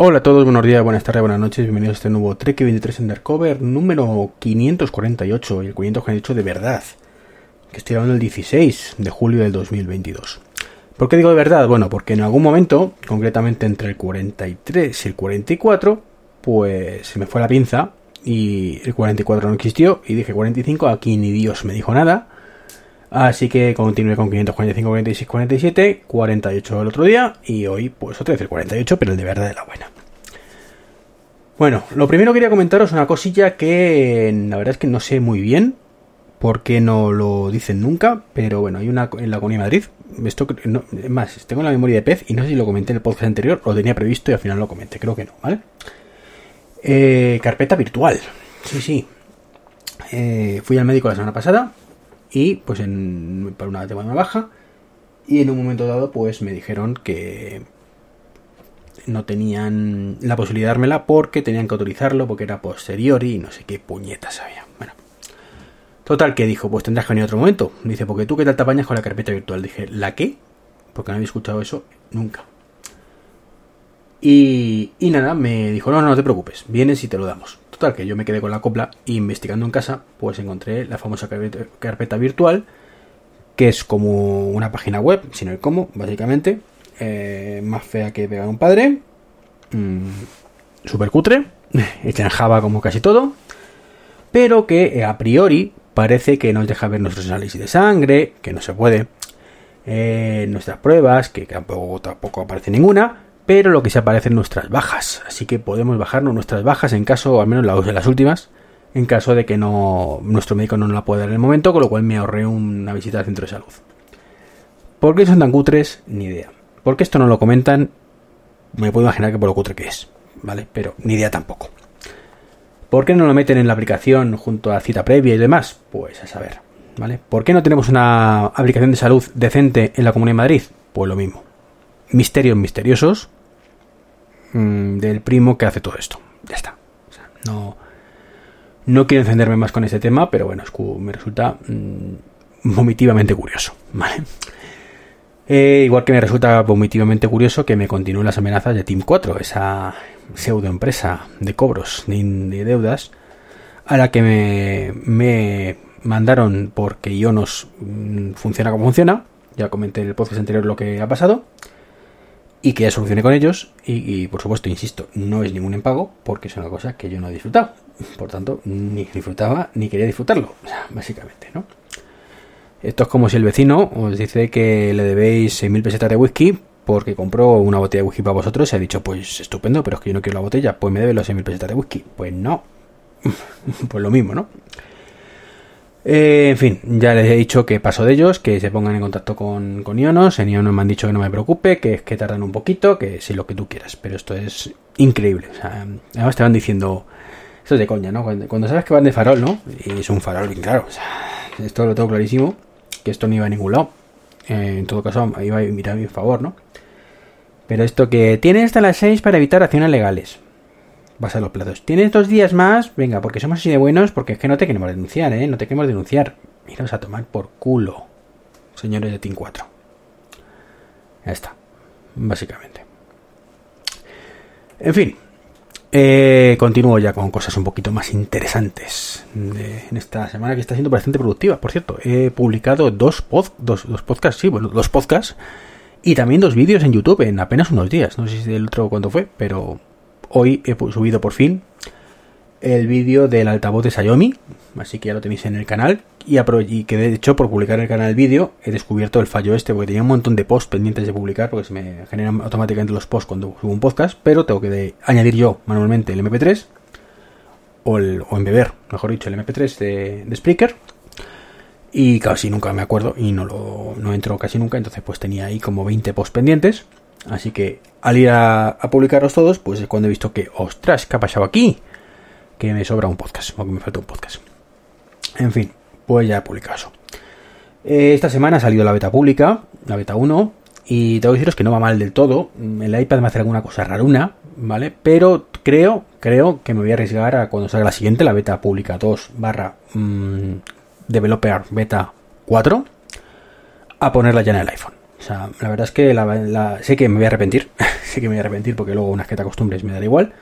Hola 0.00 0.18
a 0.18 0.22
todos, 0.22 0.44
buenos 0.44 0.64
días, 0.64 0.80
buenas 0.84 1.02
tardes, 1.02 1.22
buenas 1.22 1.40
noches, 1.40 1.64
bienvenidos 1.64 1.96
a 1.96 1.98
este 1.98 2.10
nuevo 2.10 2.36
Trek 2.36 2.60
23 2.60 3.00
Undercover 3.00 3.60
número 3.60 4.30
548 4.38 5.64
y 5.64 5.66
el 5.66 5.74
548 5.74 6.34
de 6.34 6.42
verdad, 6.44 6.84
que 7.72 7.78
estoy 7.78 7.96
hablando 7.96 8.14
el 8.14 8.20
16 8.20 8.94
de 8.96 9.10
julio 9.10 9.40
del 9.40 9.50
2022. 9.50 10.40
¿Por 10.96 11.08
qué 11.08 11.16
digo 11.16 11.30
de 11.30 11.34
verdad? 11.34 11.66
Bueno, 11.66 11.90
porque 11.90 12.12
en 12.12 12.20
algún 12.20 12.44
momento, 12.44 12.92
concretamente 13.08 13.66
entre 13.66 13.88
el 13.88 13.96
43 13.96 15.04
y 15.04 15.08
el 15.08 15.16
44, 15.16 16.02
pues 16.42 17.04
se 17.04 17.18
me 17.18 17.26
fue 17.26 17.40
la 17.40 17.48
pinza 17.48 17.90
y 18.24 18.80
el 18.84 18.94
44 18.94 19.48
no 19.48 19.56
existió 19.56 20.02
y 20.06 20.14
dije 20.14 20.32
45, 20.32 20.86
aquí 20.86 21.16
ni 21.16 21.32
Dios 21.32 21.64
me 21.64 21.72
dijo 21.72 21.92
nada 21.92 22.28
Así 23.10 23.48
que 23.48 23.72
continué 23.74 24.16
con 24.16 24.28
545, 24.30 24.88
46, 24.88 25.28
47, 25.28 26.02
48 26.06 26.82
el 26.82 26.88
otro 26.88 27.04
día 27.04 27.34
y 27.44 27.66
hoy 27.66 27.88
pues 27.88 28.20
otra 28.20 28.32
vez 28.32 28.42
el 28.42 28.48
48, 28.48 28.98
pero 28.98 29.12
el 29.12 29.18
de 29.18 29.24
verdad 29.24 29.48
de 29.48 29.54
la 29.54 29.64
buena. 29.64 29.90
Bueno, 31.56 31.84
lo 31.94 32.06
primero 32.06 32.32
quería 32.32 32.50
comentaros 32.50 32.92
una 32.92 33.06
cosilla 33.06 33.56
que 33.56 34.32
la 34.48 34.58
verdad 34.58 34.72
es 34.72 34.78
que 34.78 34.86
no 34.86 35.00
sé 35.00 35.20
muy 35.20 35.40
bien 35.40 35.74
por 36.38 36.62
qué 36.62 36.80
no 36.80 37.10
lo 37.10 37.50
dicen 37.50 37.80
nunca, 37.80 38.22
pero 38.32 38.60
bueno, 38.60 38.78
hay 38.78 38.88
una 38.88 39.10
en 39.18 39.30
la 39.30 39.40
Comunidad 39.40 39.64
de 39.64 39.64
Madrid. 39.64 39.84
Esto 40.24 40.46
no, 40.64 40.84
más, 41.08 41.46
tengo 41.46 41.62
la 41.62 41.70
memoria 41.70 41.96
de 41.96 42.02
pez 42.02 42.24
y 42.28 42.34
no 42.34 42.42
sé 42.42 42.50
si 42.50 42.54
lo 42.54 42.64
comenté 42.64 42.92
en 42.92 42.96
el 42.96 43.02
podcast 43.02 43.24
anterior, 43.24 43.60
lo 43.64 43.74
tenía 43.74 43.94
previsto 43.94 44.30
y 44.30 44.34
al 44.34 44.40
final 44.40 44.58
lo 44.58 44.68
comenté, 44.68 44.98
creo 44.98 45.16
que 45.16 45.24
no, 45.24 45.32
¿vale? 45.42 45.60
Eh, 46.82 47.40
carpeta 47.42 47.74
virtual. 47.74 48.20
Sí, 48.64 48.80
sí. 48.80 49.06
Eh, 50.12 50.60
fui 50.62 50.78
al 50.78 50.84
médico 50.84 51.08
la 51.08 51.14
semana 51.14 51.32
pasada 51.32 51.72
y 52.30 52.56
pues 52.56 52.80
en, 52.80 53.54
para 53.56 53.68
una 53.68 53.86
tema 53.86 54.02
baja 54.14 54.50
y 55.26 55.40
en 55.40 55.50
un 55.50 55.58
momento 55.58 55.86
dado 55.86 56.10
pues 56.10 56.42
me 56.42 56.52
dijeron 56.52 56.94
que 56.94 57.62
no 59.06 59.24
tenían 59.24 60.18
la 60.20 60.36
posibilidad 60.36 60.68
de 60.68 60.72
dármela 60.72 61.06
porque 61.06 61.42
tenían 61.42 61.68
que 61.68 61.74
autorizarlo 61.74 62.26
porque 62.26 62.44
era 62.44 62.60
posterior 62.60 63.24
y 63.24 63.38
no 63.38 63.50
sé 63.50 63.64
qué 63.64 63.78
puñetas 63.78 64.40
había. 64.40 64.66
Bueno. 64.78 64.92
Total 66.04 66.34
que 66.34 66.46
dijo, 66.46 66.70
pues 66.70 66.84
tendrás 66.84 67.06
que 67.06 67.12
venir 67.12 67.24
otro 67.24 67.38
momento. 67.38 67.72
Dice, 67.84 68.06
porque 68.06 68.26
tú 68.26 68.36
qué 68.36 68.44
tal 68.44 68.56
te 68.56 68.62
apañas 68.62 68.86
con 68.86 68.96
la 68.96 69.02
carpeta 69.02 69.32
virtual. 69.32 69.62
Dije, 69.62 69.88
¿la 69.88 70.14
qué? 70.14 70.36
Porque 70.92 71.10
no 71.10 71.16
había 71.16 71.26
escuchado 71.26 71.60
eso 71.60 71.84
nunca. 72.10 72.44
Y, 74.20 74.92
y 74.98 75.10
nada, 75.10 75.34
me 75.34 75.70
dijo, 75.70 75.90
no, 75.90 76.02
no, 76.02 76.08
no 76.08 76.16
te 76.16 76.22
preocupes, 76.22 76.64
vienes 76.68 77.04
y 77.04 77.08
te 77.08 77.18
lo 77.18 77.26
damos. 77.26 77.58
Total, 77.70 77.94
que 77.94 78.06
yo 78.06 78.16
me 78.16 78.24
quedé 78.24 78.40
con 78.40 78.50
la 78.50 78.60
copla 78.60 78.90
e 79.06 79.12
investigando 79.12 79.64
en 79.64 79.70
casa, 79.70 80.02
pues 80.18 80.38
encontré 80.40 80.86
la 80.86 80.98
famosa 80.98 81.28
carpeta, 81.78 82.16
virtual, 82.16 82.64
que 83.54 83.68
es 83.68 83.84
como 83.84 84.48
una 84.50 84.72
página 84.72 85.00
web, 85.00 85.22
sin 85.32 85.48
el 85.48 85.60
cómo, 85.60 85.88
básicamente, 85.94 86.58
eh, 86.98 87.60
más 87.62 87.84
fea 87.84 88.12
que 88.12 88.28
pegar 88.28 88.48
un 88.48 88.58
padre, 88.58 88.98
mmm, 89.70 90.08
super 90.84 91.10
cutre, 91.10 91.46
hecha 92.04 92.24
en 92.24 92.30
Java 92.30 92.60
como 92.60 92.80
casi 92.80 93.00
todo, 93.00 93.34
pero 94.32 94.66
que 94.66 94.98
eh, 94.98 95.04
a 95.04 95.16
priori 95.16 95.72
parece 95.94 96.38
que 96.38 96.52
nos 96.52 96.66
deja 96.66 96.88
ver 96.88 97.00
nuestros 97.00 97.26
análisis 97.28 97.60
de 97.60 97.68
sangre, 97.68 98.34
que 98.42 98.52
no 98.52 98.60
se 98.60 98.72
puede, 98.72 99.06
eh, 99.86 100.46
nuestras 100.48 100.78
pruebas, 100.78 101.28
que 101.28 101.46
tampoco, 101.46 102.00
tampoco 102.00 102.40
aparece 102.40 102.72
ninguna, 102.72 103.27
pero 103.48 103.70
lo 103.70 103.82
que 103.82 103.88
se 103.88 103.98
aparece 103.98 104.28
en 104.28 104.34
nuestras 104.34 104.68
bajas. 104.68 105.22
Así 105.26 105.46
que 105.46 105.58
podemos 105.58 105.96
bajarnos 105.96 106.34
nuestras 106.34 106.62
bajas 106.62 106.92
en 106.92 107.06
caso, 107.06 107.40
al 107.40 107.46
menos 107.46 107.64
las, 107.64 107.86
las 107.86 108.06
últimas, 108.06 108.50
en 108.92 109.06
caso 109.06 109.34
de 109.34 109.46
que 109.46 109.56
no 109.56 110.20
nuestro 110.22 110.54
médico 110.54 110.76
no 110.76 110.86
nos 110.86 110.94
la 110.94 111.06
pueda 111.06 111.20
dar 111.20 111.30
en 111.30 111.36
el 111.36 111.38
momento, 111.38 111.72
con 111.72 111.80
lo 111.80 111.88
cual 111.88 112.02
me 112.02 112.18
ahorré 112.18 112.44
una 112.44 112.92
visita 112.92 113.20
al 113.20 113.24
centro 113.24 113.46
de 113.46 113.50
salud. 113.50 113.72
¿Por 115.00 115.14
qué 115.14 115.24
son 115.24 115.38
tan 115.38 115.50
cutres? 115.50 116.02
Ni 116.06 116.26
idea. 116.26 116.50
¿Por 116.82 116.98
qué 116.98 117.04
esto 117.04 117.18
no 117.18 117.26
lo 117.26 117.38
comentan? 117.38 117.88
Me 118.76 118.92
puedo 118.92 119.06
imaginar 119.06 119.32
que 119.32 119.38
por 119.38 119.48
lo 119.48 119.54
cutre 119.54 119.74
que 119.74 119.88
es, 119.88 120.10
¿vale? 120.42 120.66
Pero 120.70 120.92
ni 120.98 121.14
idea 121.14 121.30
tampoco. 121.30 121.70
¿Por 122.90 123.06
qué 123.06 123.14
no 123.14 123.26
lo 123.26 123.32
meten 123.32 123.56
en 123.56 123.66
la 123.66 123.72
aplicación 123.72 124.36
junto 124.36 124.72
a 124.72 124.80
cita 124.80 125.06
previa 125.06 125.34
y 125.34 125.38
demás? 125.38 125.80
Pues 125.90 126.22
a 126.22 126.26
saber, 126.26 126.60
¿vale? 126.98 127.18
¿Por 127.30 127.44
qué 127.44 127.54
no 127.54 127.62
tenemos 127.62 127.88
una 127.88 128.44
aplicación 128.44 128.90
de 128.90 128.98
salud 128.98 129.24
decente 129.34 129.94
en 129.96 130.04
la 130.04 130.12
Comunidad 130.12 130.32
de 130.32 130.36
Madrid? 130.36 130.62
Pues 130.92 131.08
lo 131.08 131.16
mismo. 131.16 131.44
Misterios 132.10 132.54
misteriosos, 132.54 133.30
Mm, 134.52 134.98
del 134.98 135.20
primo 135.20 135.58
que 135.58 135.66
hace 135.66 135.80
todo 135.80 135.96
esto. 135.98 136.20
Ya 136.44 136.56
está. 136.56 136.76
no, 137.46 137.76
no 138.86 139.06
quiero 139.06 139.22
encenderme 139.22 139.56
más 139.56 139.72
con 139.72 139.84
este 139.84 140.00
tema, 140.00 140.30
pero 140.30 140.46
bueno, 140.46 140.64
me 140.98 141.12
resulta 141.12 141.58
mm, 141.66 142.74
vomitivamente 142.74 143.34
curioso. 143.34 143.74
¿vale? 143.92 144.22
Eh, 145.46 145.82
igual 145.84 146.04
que 146.04 146.12
me 146.12 146.20
resulta 146.20 146.62
vomitivamente 146.62 147.28
curioso 147.28 147.66
que 147.66 147.76
me 147.76 147.88
continúen 147.88 148.26
las 148.26 148.38
amenazas 148.38 148.74
de 148.74 148.84
Team 148.84 149.02
4, 149.04 149.38
esa 149.38 149.94
pseudo 150.34 150.68
empresa 150.68 151.26
de 151.40 151.54
cobros 151.54 152.04
de, 152.06 152.64
deudas, 152.64 153.12
a 153.86 153.96
la 153.96 154.10
que 154.10 154.22
me, 154.22 154.92
me 155.04 155.78
mandaron 156.02 156.70
porque 156.74 157.16
yo 157.18 157.32
nos 157.32 157.68
mm, 157.80 158.32
funciona 158.32 158.70
como 158.70 158.84
funciona. 158.84 159.24
Ya 159.56 159.68
comenté 159.70 160.02
en 160.02 160.08
el 160.08 160.14
podcast 160.14 160.38
anterior 160.38 160.64
lo 160.64 160.76
que 160.76 161.00
ha 161.00 161.08
pasado 161.08 161.44
y 162.62 162.72
que 162.72 162.84
ya 162.84 162.90
solucione 162.90 163.22
con 163.22 163.32
ellos. 163.32 163.72
Y, 163.84 164.26
por 164.28 164.42
supuesto, 164.42 164.68
insisto, 164.68 165.08
no 165.14 165.42
es 165.42 165.52
ningún 165.52 165.74
impago 165.74 166.10
porque 166.24 166.48
es 166.48 166.56
una 166.56 166.68
cosa 166.68 166.96
que 166.96 167.08
yo 167.08 167.20
no 167.20 167.28
he 167.28 167.32
disfrutado. 167.32 167.70
Por 168.16 168.30
tanto, 168.30 168.60
ni 168.64 169.04
disfrutaba 169.04 169.70
ni 169.74 169.88
quería 169.88 170.06
disfrutarlo, 170.06 170.54
básicamente, 170.90 171.48
¿no? 171.54 171.64
Esto 172.82 173.02
es 173.02 173.08
como 173.08 173.28
si 173.28 173.36
el 173.36 173.44
vecino 173.44 173.90
os 173.94 174.16
dice 174.16 174.50
que 174.50 174.94
le 174.94 175.02
debéis 175.02 175.62
6.000 175.62 175.82
pesetas 175.82 176.08
de 176.10 176.16
whisky 176.16 176.58
porque 176.84 177.16
compró 177.16 177.54
una 177.54 177.78
botella 177.78 178.02
de 178.02 178.08
whisky 178.08 178.22
para 178.22 178.34
vosotros 178.34 178.72
y 178.72 178.76
ha 178.76 178.78
dicho, 178.78 179.02
pues 179.02 179.40
estupendo, 179.40 179.82
pero 179.82 179.96
es 179.96 180.02
que 180.02 180.10
yo 180.10 180.14
no 180.14 180.22
quiero 180.22 180.38
la 180.38 180.42
botella, 180.42 180.78
pues 180.78 180.92
me 180.94 181.00
debe 181.00 181.12
los 181.12 181.28
6.000 181.28 181.42
pesetas 181.42 181.68
de 181.68 181.74
whisky. 181.74 182.04
Pues 182.16 182.32
no, 182.32 182.62
pues 183.88 184.02
lo 184.02 184.10
mismo, 184.10 184.34
¿no? 184.34 184.48
Eh, 186.10 186.48
en 186.48 186.56
fin, 186.56 186.80
ya 186.82 187.12
les 187.12 187.26
he 187.26 187.36
dicho 187.36 187.66
que 187.66 187.80
paso 187.80 188.02
de 188.02 188.14
ellos, 188.14 188.38
que 188.38 188.60
se 188.60 188.70
pongan 188.70 188.94
en 188.94 189.02
contacto 189.02 189.36
con, 189.36 189.82
con 189.82 189.98
Ionos. 189.98 190.38
En 190.38 190.48
Ionos 190.48 190.72
me 190.72 190.80
han 190.80 190.88
dicho 190.88 191.06
que 191.06 191.12
no 191.12 191.18
me 191.18 191.28
preocupe, 191.28 191.80
que 191.80 191.92
es 191.92 192.02
que 192.02 192.16
tardan 192.16 192.42
un 192.42 192.50
poquito, 192.50 192.98
que 192.98 193.20
sí 193.20 193.34
lo 193.34 193.46
que 193.46 193.54
tú 193.54 193.68
quieras. 193.68 193.94
Pero 193.96 194.16
esto 194.16 194.34
es 194.34 194.72
increíble. 194.96 195.48
además 195.62 196.34
te 196.34 196.42
van 196.42 196.54
diciendo, 196.54 197.04
esto 197.62 197.74
es 197.74 197.80
de 197.80 197.86
coña, 197.86 198.10
¿no? 198.10 198.24
Cuando, 198.24 198.68
sabes 198.68 198.86
que 198.86 198.94
van 198.94 199.04
de 199.04 199.12
farol, 199.12 199.38
¿no? 199.38 199.58
Y 199.84 200.00
es 200.00 200.08
un 200.08 200.22
farol 200.22 200.48
bien 200.48 200.62
claro. 200.62 200.86
esto 201.62 201.84
lo 201.84 201.94
tengo 201.94 202.08
clarísimo, 202.08 202.56
que 203.04 203.10
esto 203.10 203.28
no 203.28 203.34
iba 203.34 203.44
a 203.44 203.50
ningún 203.50 203.72
lado. 203.72 203.90
Eh, 204.48 204.76
en 204.78 204.86
todo 204.86 205.02
caso, 205.02 205.30
iba 205.42 205.58
a 205.58 205.60
mirar 205.60 205.92
a 205.92 206.00
mi 206.00 206.06
favor, 206.06 206.40
¿no? 206.40 206.56
Pero 207.66 207.84
esto 207.84 208.08
que 208.08 208.38
tiene 208.38 208.64
hasta 208.64 208.80
las 208.80 208.96
6 208.96 209.20
para 209.20 209.36
evitar 209.36 209.62
acciones 209.62 209.90
legales 209.90 210.38
vas 211.18 211.36
a 211.36 211.40
los 211.40 211.50
plazos. 211.50 211.84
¿Tienes 211.84 212.12
dos 212.12 212.28
días 212.28 212.52
más? 212.52 212.94
Venga, 212.96 213.20
porque 213.20 213.40
somos 213.40 213.58
así 213.58 213.70
de 213.70 213.76
buenos, 213.76 214.12
porque 214.12 214.34
es 214.34 214.38
que 214.38 214.48
no 214.48 214.56
te 214.56 214.66
queremos 214.66 214.88
denunciar, 214.88 215.32
¿eh? 215.32 215.46
No 215.46 215.58
te 215.58 215.66
queremos 215.66 215.86
denunciar. 215.86 216.36
Miros 216.66 216.92
a 216.92 217.00
tomar 217.00 217.24
por 217.24 217.50
culo, 217.58 218.06
señores 218.74 219.10
de 219.10 219.18
Team 219.18 219.34
4. 219.34 219.64
Ya 221.24 221.32
está, 221.32 221.54
básicamente. 222.14 222.84
En 224.80 224.94
fin, 224.94 225.16
eh, 225.90 226.56
continúo 226.58 226.98
ya 226.98 227.14
con 227.14 227.30
cosas 227.30 227.56
un 227.56 227.64
poquito 227.64 227.90
más 227.90 228.12
interesantes 228.12 229.24
en 229.34 229.96
esta 229.96 230.28
semana 230.28 230.54
que 230.54 230.60
está 230.60 230.74
siendo 230.74 230.90
bastante 230.90 231.18
productiva. 231.18 231.60
Por 231.60 231.72
cierto, 231.72 231.98
he 232.04 232.30
publicado 232.30 232.90
dos, 232.90 233.24
dos, 233.58 234.02
podcasts, 234.02 234.40
sí, 234.40 234.48
bueno, 234.48 234.68
dos 234.68 234.88
podcasts 234.90 235.36
y 236.02 236.14
también 236.14 236.42
dos 236.42 236.54
vídeos 236.54 236.84
en 236.84 236.92
YouTube 236.92 237.22
en 237.22 237.40
apenas 237.40 237.70
unos 237.70 237.88
días. 237.88 238.18
No 238.18 238.28
sé 238.28 238.42
si 238.42 238.54
el 238.54 238.66
otro 238.66 238.88
cuánto 238.90 239.08
fue, 239.08 239.26
pero 239.36 239.80
hoy 240.30 240.62
he 240.64 240.76
subido 240.92 241.20
por 241.20 241.32
fin 241.32 241.62
el 242.60 242.86
vídeo 242.86 243.28
del 243.28 243.48
altavoz 243.48 243.84
de 243.84 243.90
Xiaomi, 243.90 244.34
así 244.78 244.98
que 244.98 245.08
ya 245.08 245.14
lo 245.14 245.20
tenéis 245.20 245.46
en 245.46 245.56
el 245.56 245.66
canal. 245.66 246.02
Y, 246.26 246.84
que 246.84 246.96
de 246.98 247.14
hecho, 247.14 247.36
por 247.36 247.48
publicar 247.48 247.80
el 247.80 247.88
canal 247.88 248.10
el 248.10 248.14
vídeo, 248.14 248.52
he 248.62 248.70
descubierto 248.70 249.20
el 249.20 249.26
fallo 249.26 249.54
este, 249.54 249.72
porque 249.72 249.86
tenía 249.86 250.02
un 250.02 250.08
montón 250.08 250.36
de 250.36 250.44
posts 250.44 250.68
pendientes 250.68 251.06
de 251.06 251.12
publicar, 251.12 251.48
porque 251.48 251.64
se 251.64 251.72
me 251.72 252.06
generan 252.06 252.42
automáticamente 252.42 252.92
los 252.92 253.06
posts 253.06 253.26
cuando 253.26 253.56
subo 253.60 253.72
un 253.72 253.80
podcast, 253.80 254.18
pero 254.22 254.44
tengo 254.44 254.60
que 254.60 254.94
añadir 255.04 255.36
yo 255.36 255.60
manualmente 255.64 256.12
el 256.12 256.22
MP3, 256.22 256.66
o, 257.84 257.96
el, 257.96 258.22
o 258.28 258.36
embeber, 258.36 258.72
mejor 258.92 259.10
dicho, 259.10 259.30
el 259.30 259.36
MP3 259.36 259.78
de, 259.78 260.24
de 260.26 260.36
Spreaker. 260.36 260.76
Y 261.92 262.20
casi 262.20 262.50
nunca 262.50 262.70
me 262.74 262.82
acuerdo, 262.82 263.14
y 263.16 263.32
no 263.32 263.46
lo 263.46 263.94
no 263.96 264.12
entro 264.12 264.36
casi 264.36 264.58
nunca, 264.58 264.76
entonces 264.76 265.02
pues 265.02 265.18
tenía 265.18 265.46
ahí 265.46 265.58
como 265.58 265.84
20 265.84 266.12
posts 266.12 266.32
pendientes. 266.32 266.84
Así 267.30 267.50
que 267.50 267.80
al 268.00 268.16
ir 268.16 268.30
a, 268.30 268.78
publicarlos 268.90 269.34
todos, 269.34 269.58
pues 269.58 269.80
es 269.80 269.86
cuando 269.86 270.06
he 270.06 270.10
visto 270.10 270.32
que, 270.32 270.48
ostras, 270.56 271.06
¿qué 271.06 271.16
ha 271.16 271.20
pasado 271.20 271.44
aquí? 271.44 271.78
Que 272.58 272.72
me 272.72 272.84
sobra 272.84 273.08
un 273.08 273.16
podcast, 273.16 273.58
o 273.58 273.64
que 273.64 273.70
me 273.70 273.80
falta 273.80 274.00
un 274.00 274.06
podcast. 274.06 274.36
En 275.36 275.52
fin, 275.52 275.72
pues 276.06 276.26
ya 276.28 276.38
he 276.38 276.42
publicado 276.42 276.74
eso. 276.74 276.92
Eh, 277.84 278.14
esta 278.14 278.30
semana 278.30 278.56
ha 278.56 278.60
salido 278.60 278.84
la 278.84 278.92
beta 278.92 279.10
pública, 279.10 279.60
la 279.86 279.96
beta 279.96 280.16
1, 280.16 280.52
y 280.86 281.20
tengo 281.20 281.34
que 281.34 281.38
deciros 281.38 281.54
que 281.54 281.64
no 281.64 281.70
va 281.70 281.80
mal 281.80 281.98
del 281.98 282.12
todo. 282.12 282.50
El 282.58 282.98
iPad 282.98 283.20
me 283.20 283.28
hace 283.28 283.38
alguna 283.38 283.62
cosa 283.62 283.84
raruna, 283.84 284.32
¿vale? 284.56 284.92
Pero 285.02 285.46
creo, 285.62 286.04
creo 286.18 286.60
que 286.62 286.74
me 286.74 286.80
voy 286.80 286.90
a 286.90 286.94
arriesgar 286.94 287.36
a 287.36 287.48
cuando 287.50 287.68
salga 287.68 287.86
la 287.86 287.92
siguiente, 287.92 288.24
la 288.24 288.32
beta 288.32 288.60
pública 288.60 288.96
2 288.96 289.30
barra 289.36 289.76
mm, 289.92 290.52
Developer 291.06 291.62
Beta 291.70 292.12
4, 292.46 292.84
a 294.00 294.12
ponerla 294.12 294.42
ya 294.42 294.52
en 294.52 294.60
el 294.60 294.68
iPhone. 294.68 294.97
O 295.18 295.22
sea, 295.22 295.50
la 295.60 295.68
verdad 295.68 295.84
es 295.84 295.90
que 295.90 296.14
la, 296.14 296.78
sé 296.82 296.96
que 296.96 297.08
me 297.08 297.16
voy 297.16 297.24
a 297.24 297.28
arrepentir. 297.28 297.70
sé 298.04 298.20
que 298.20 298.28
me 298.28 298.34
voy 298.34 298.38
a 298.38 298.40
arrepentir 298.40 298.76
porque 298.76 298.94
luego 298.94 299.10
unas 299.10 299.26
que 299.26 299.36
te 299.36 299.42
acostumbres 299.42 299.84
me 299.84 299.92
da 299.92 300.02
igual. 300.02 300.32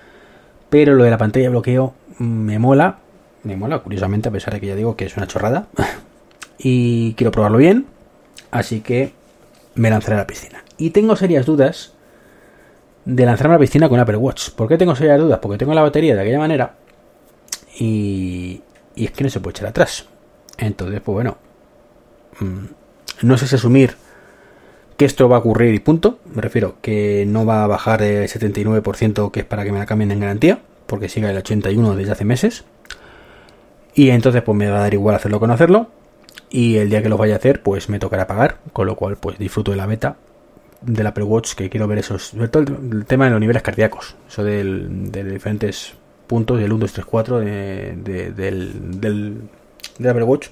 Pero 0.68 0.94
lo 0.94 1.04
de 1.04 1.10
la 1.10 1.18
pantalla 1.18 1.44
de 1.44 1.50
bloqueo 1.50 1.94
me 2.18 2.58
mola. 2.58 2.98
Me 3.42 3.56
mola, 3.56 3.78
curiosamente, 3.78 4.28
a 4.28 4.32
pesar 4.32 4.54
de 4.54 4.60
que 4.60 4.66
ya 4.66 4.74
digo 4.74 4.96
que 4.96 5.06
es 5.06 5.16
una 5.16 5.26
chorrada. 5.26 5.68
y 6.58 7.14
quiero 7.14 7.30
probarlo 7.30 7.58
bien. 7.58 7.86
Así 8.50 8.80
que 8.80 9.12
me 9.74 9.90
lanzaré 9.90 10.16
a 10.16 10.18
la 10.18 10.26
piscina. 10.26 10.64
Y 10.76 10.90
tengo 10.90 11.16
serias 11.16 11.46
dudas 11.46 11.92
de 13.04 13.24
lanzarme 13.24 13.54
a 13.54 13.58
la 13.58 13.60
piscina 13.60 13.88
con 13.88 14.00
Apple 14.00 14.16
Watch. 14.16 14.50
¿Por 14.50 14.68
qué 14.68 14.76
tengo 14.76 14.94
serias 14.94 15.18
dudas? 15.18 15.38
Porque 15.40 15.58
tengo 15.58 15.74
la 15.74 15.82
batería 15.82 16.14
de 16.14 16.20
aquella 16.20 16.38
manera. 16.38 16.74
Y, 17.78 18.62
y 18.94 19.04
es 19.04 19.10
que 19.12 19.24
no 19.24 19.30
se 19.30 19.40
puede 19.40 19.52
echar 19.52 19.68
atrás. 19.68 20.06
Entonces, 20.58 21.00
pues 21.00 21.14
bueno. 21.14 21.38
Mm, 22.40 22.66
no 23.22 23.38
sé 23.38 23.46
si 23.46 23.54
asumir 23.54 23.96
que 24.96 25.04
esto 25.04 25.28
va 25.28 25.36
a 25.36 25.40
ocurrir 25.40 25.74
y 25.74 25.80
punto. 25.80 26.18
Me 26.34 26.42
refiero 26.42 26.76
que 26.80 27.24
no 27.26 27.44
va 27.44 27.64
a 27.64 27.66
bajar 27.66 28.02
el 28.02 28.28
79% 28.28 29.30
que 29.30 29.40
es 29.40 29.46
para 29.46 29.64
que 29.64 29.72
me 29.72 29.78
la 29.78 29.86
cambien 29.86 30.10
en 30.10 30.20
garantía, 30.20 30.60
porque 30.86 31.08
siga 31.08 31.30
el 31.30 31.36
81 31.36 31.96
desde 31.96 32.12
hace 32.12 32.24
meses. 32.24 32.64
Y 33.94 34.10
entonces 34.10 34.42
pues 34.42 34.56
me 34.56 34.68
va 34.68 34.78
a 34.78 34.80
dar 34.80 34.94
igual 34.94 35.14
hacerlo 35.14 35.40
con 35.40 35.50
hacerlo. 35.50 35.88
Y 36.50 36.76
el 36.76 36.90
día 36.90 37.02
que 37.02 37.08
lo 37.08 37.16
vaya 37.16 37.34
a 37.34 37.38
hacer, 37.38 37.62
pues 37.62 37.88
me 37.88 37.98
tocará 37.98 38.26
pagar, 38.26 38.58
con 38.72 38.86
lo 38.86 38.96
cual 38.96 39.16
pues 39.16 39.38
disfruto 39.38 39.72
de 39.72 39.76
la 39.76 39.86
beta 39.86 40.16
del 40.82 41.06
Apple 41.06 41.24
Watch, 41.24 41.54
que 41.54 41.68
quiero 41.68 41.88
ver 41.88 41.98
esos, 41.98 42.28
sobre 42.28 42.48
todo 42.48 42.62
el, 42.62 43.04
tema 43.06 43.24
de 43.24 43.32
los 43.32 43.40
niveles 43.40 43.62
cardíacos, 43.62 44.14
eso 44.28 44.44
del, 44.44 45.10
de 45.10 45.24
diferentes 45.24 45.94
puntos, 46.26 46.60
del 46.60 46.72
1, 46.72 46.80
2, 46.80 46.92
3, 46.92 47.06
4 47.06 47.40
de, 47.40 47.96
del, 47.96 49.00
del, 49.00 49.40
del 49.98 50.10
Apple 50.10 50.24
Watch. 50.24 50.48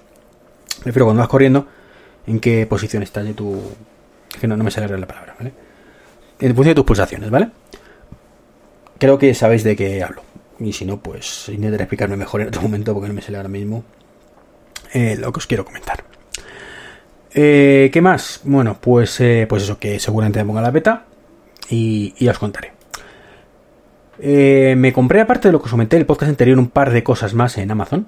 Me 0.81 0.87
refiero 0.87 1.07
cuando 1.07 1.21
vas 1.21 1.29
corriendo, 1.29 1.67
en 2.27 2.41
qué 2.41 2.67
posición 2.67 3.03
estás 3.03 3.25
de 3.25 3.35
tu, 3.35 3.61
que 4.37 4.47
no, 4.47 4.57
no 4.57 4.65
me 4.65 4.71
sale 4.71 4.99
la 4.99 5.07
palabra, 5.07 5.35
¿vale? 5.39 5.53
En 6.39 6.55
función 6.55 6.71
de 6.71 6.75
tus 6.75 6.85
pulsaciones, 6.85 7.31
¿vale? 7.31 7.51
Creo 8.99 9.19
que 9.19 9.35
sabéis 9.35 9.65
de 9.65 9.77
qué 9.77 10.03
hablo. 10.03 10.23
Y 10.59 10.73
si 10.73 10.85
no, 10.85 10.99
pues 10.99 11.49
intentaré 11.49 11.85
explicarme 11.85 12.17
mejor 12.17 12.41
en 12.41 12.49
otro 12.49 12.63
momento 12.63 12.95
porque 12.95 13.09
no 13.09 13.15
me 13.15 13.23
sale 13.23 13.37
ahora 13.37 13.49
mismo 13.49 13.85
eh, 14.93 15.17
lo 15.19 15.33
que 15.33 15.39
os 15.39 15.47
quiero 15.47 15.65
comentar. 15.65 16.05
Eh, 17.33 17.91
¿Qué 17.93 18.01
más? 18.01 18.41
Bueno, 18.45 18.79
pues, 18.81 19.21
eh, 19.21 19.47
pues 19.49 19.65
eso, 19.65 19.79
que 19.79 19.99
seguramente 19.99 20.39
me 20.39 20.47
ponga 20.47 20.63
la 20.63 20.71
beta 20.71 21.07
y, 21.69 22.15
y 22.17 22.29
os 22.29 22.39
contaré. 22.39 22.73
me 24.77 24.93
compré, 24.93 25.21
aparte 25.21 25.49
de 25.49 25.53
lo 25.53 25.59
que 25.59 25.65
os 25.65 25.71
comenté 25.71 25.97
en 25.97 26.03
el 26.03 26.07
podcast 26.07 26.31
anterior, 26.31 26.59
un 26.59 26.69
par 26.69 26.93
de 26.93 27.03
cosas 27.03 27.35
más 27.35 27.59
en 27.59 27.71
Amazon, 27.71 28.07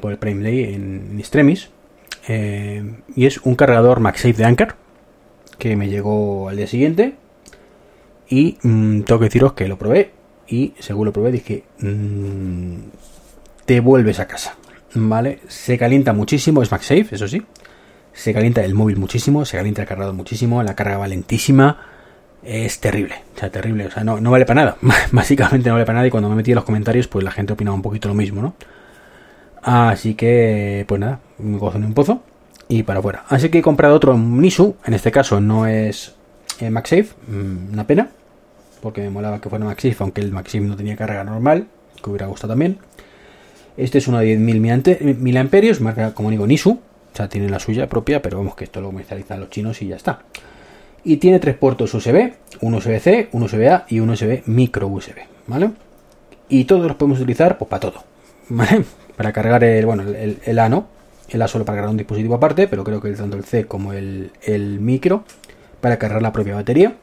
por 0.00 0.12
el 0.12 0.18
Prime 0.18 0.42
Day 0.42 0.74
en 0.74 1.16
Extremis. 1.18 1.70
y 2.28 3.26
es 3.26 3.38
un 3.38 3.56
cargador 3.56 3.98
MagSafe 3.98 4.34
de 4.34 4.44
Anker, 4.44 4.74
que 5.60 5.76
me 5.76 5.88
llegó 5.88 6.48
al 6.48 6.56
día 6.56 6.66
siguiente. 6.66 7.14
Y 8.28 8.58
mm, 8.62 9.02
tengo 9.02 9.20
que 9.20 9.26
deciros 9.26 9.52
que 9.52 9.68
lo 9.68 9.78
probé. 9.78 10.10
Y 10.48 10.74
según 10.80 11.06
lo 11.06 11.12
probé, 11.12 11.30
dije: 11.30 11.62
mm, 11.78 12.74
Te 13.66 13.78
vuelves 13.78 14.18
a 14.18 14.26
casa. 14.26 14.56
¿Vale? 14.94 15.38
Se 15.46 15.78
calienta 15.78 16.12
muchísimo. 16.12 16.62
Es 16.62 16.72
MagSafe, 16.72 17.06
eso 17.12 17.28
sí. 17.28 17.42
Se 18.12 18.34
calienta 18.34 18.64
el 18.64 18.74
móvil 18.74 18.96
muchísimo. 18.96 19.44
Se 19.44 19.56
calienta 19.56 19.82
el 19.82 19.88
cargador 19.88 20.14
muchísimo. 20.14 20.60
La 20.64 20.74
carga 20.74 20.98
va 20.98 21.06
lentísima. 21.06 21.86
Es 22.42 22.80
terrible. 22.80 23.14
O 23.36 23.38
sea, 23.38 23.50
terrible. 23.50 23.86
O 23.86 23.90
sea, 23.92 24.02
no, 24.02 24.20
no 24.20 24.32
vale 24.32 24.46
para 24.46 24.64
nada. 24.64 24.76
Básicamente 25.12 25.68
no 25.68 25.76
vale 25.76 25.86
para 25.86 25.98
nada. 25.98 26.08
Y 26.08 26.10
cuando 26.10 26.28
me 26.28 26.34
metí 26.34 26.50
en 26.50 26.56
los 26.56 26.64
comentarios, 26.64 27.06
pues 27.06 27.24
la 27.24 27.30
gente 27.30 27.52
opinaba 27.52 27.76
un 27.76 27.82
poquito 27.82 28.08
lo 28.08 28.14
mismo, 28.14 28.42
¿no? 28.42 28.54
Así 29.62 30.14
que, 30.14 30.84
pues 30.88 31.00
nada, 31.00 31.20
me 31.38 31.58
gozo 31.58 31.76
en 31.76 31.84
un 31.84 31.94
pozo 31.94 32.22
y 32.70 32.84
para 32.84 33.00
afuera. 33.00 33.24
Así 33.28 33.50
que 33.50 33.58
he 33.58 33.62
comprado 33.62 33.96
otro 33.96 34.16
Nisu, 34.16 34.76
en 34.86 34.94
este 34.94 35.10
caso 35.10 35.40
no 35.40 35.66
es 35.66 36.14
eh, 36.60 36.70
MagSafe, 36.70 37.08
mm, 37.26 37.72
una 37.72 37.86
pena, 37.86 38.10
porque 38.80 39.02
me 39.02 39.10
molaba 39.10 39.40
que 39.40 39.50
fuera 39.50 39.64
MagSafe, 39.64 39.96
aunque 39.98 40.20
el 40.20 40.30
MagSafe 40.30 40.60
no 40.60 40.76
tenía 40.76 40.96
carga 40.96 41.24
normal, 41.24 41.66
que 42.02 42.08
hubiera 42.08 42.26
gustado 42.28 42.52
también. 42.52 42.78
Este 43.76 43.98
es 43.98 44.06
uno 44.06 44.20
de 44.20 44.38
10.000 44.38 45.38
amperios, 45.38 45.80
marca 45.80 46.14
como 46.14 46.30
digo 46.30 46.46
Nisu, 46.46 46.70
o 46.70 47.16
sea, 47.16 47.28
tiene 47.28 47.48
la 47.48 47.58
suya 47.58 47.88
propia, 47.88 48.22
pero 48.22 48.38
vemos 48.38 48.54
que 48.54 48.64
esto 48.64 48.80
lo 48.80 48.86
comercializan 48.86 49.40
los 49.40 49.50
chinos 49.50 49.82
y 49.82 49.88
ya 49.88 49.96
está. 49.96 50.20
Y 51.02 51.16
tiene 51.16 51.40
tres 51.40 51.56
puertos 51.56 51.92
USB, 51.92 52.34
un 52.60 52.74
USB-C, 52.74 53.30
un 53.32 53.42
USB-A 53.42 53.86
y 53.88 53.98
un 53.98 54.10
USB 54.10 54.42
micro 54.46 54.86
USB, 54.86 55.16
¿vale? 55.48 55.72
Y 56.48 56.64
todos 56.64 56.86
los 56.86 56.94
podemos 56.94 57.18
utilizar 57.18 57.58
pues 57.58 57.68
para 57.68 57.80
todo, 57.80 58.04
¿vale? 58.48 58.84
Para 59.16 59.32
cargar 59.32 59.64
el, 59.64 59.86
bueno, 59.86 60.04
el 60.04 60.58
ano, 60.60 60.99
el 61.30 61.42
A 61.42 61.48
solo 61.48 61.64
para 61.64 61.76
cargar 61.76 61.90
un 61.90 61.96
dispositivo 61.96 62.34
aparte, 62.34 62.68
pero 62.68 62.84
creo 62.84 63.00
que 63.00 63.10
tanto 63.12 63.36
el 63.36 63.44
C 63.44 63.66
como 63.66 63.92
el, 63.92 64.30
micro 64.80 65.24
para 65.80 65.98
cargar 65.98 66.22
la 66.22 66.32
propia 66.32 66.54
batería. 66.54 66.96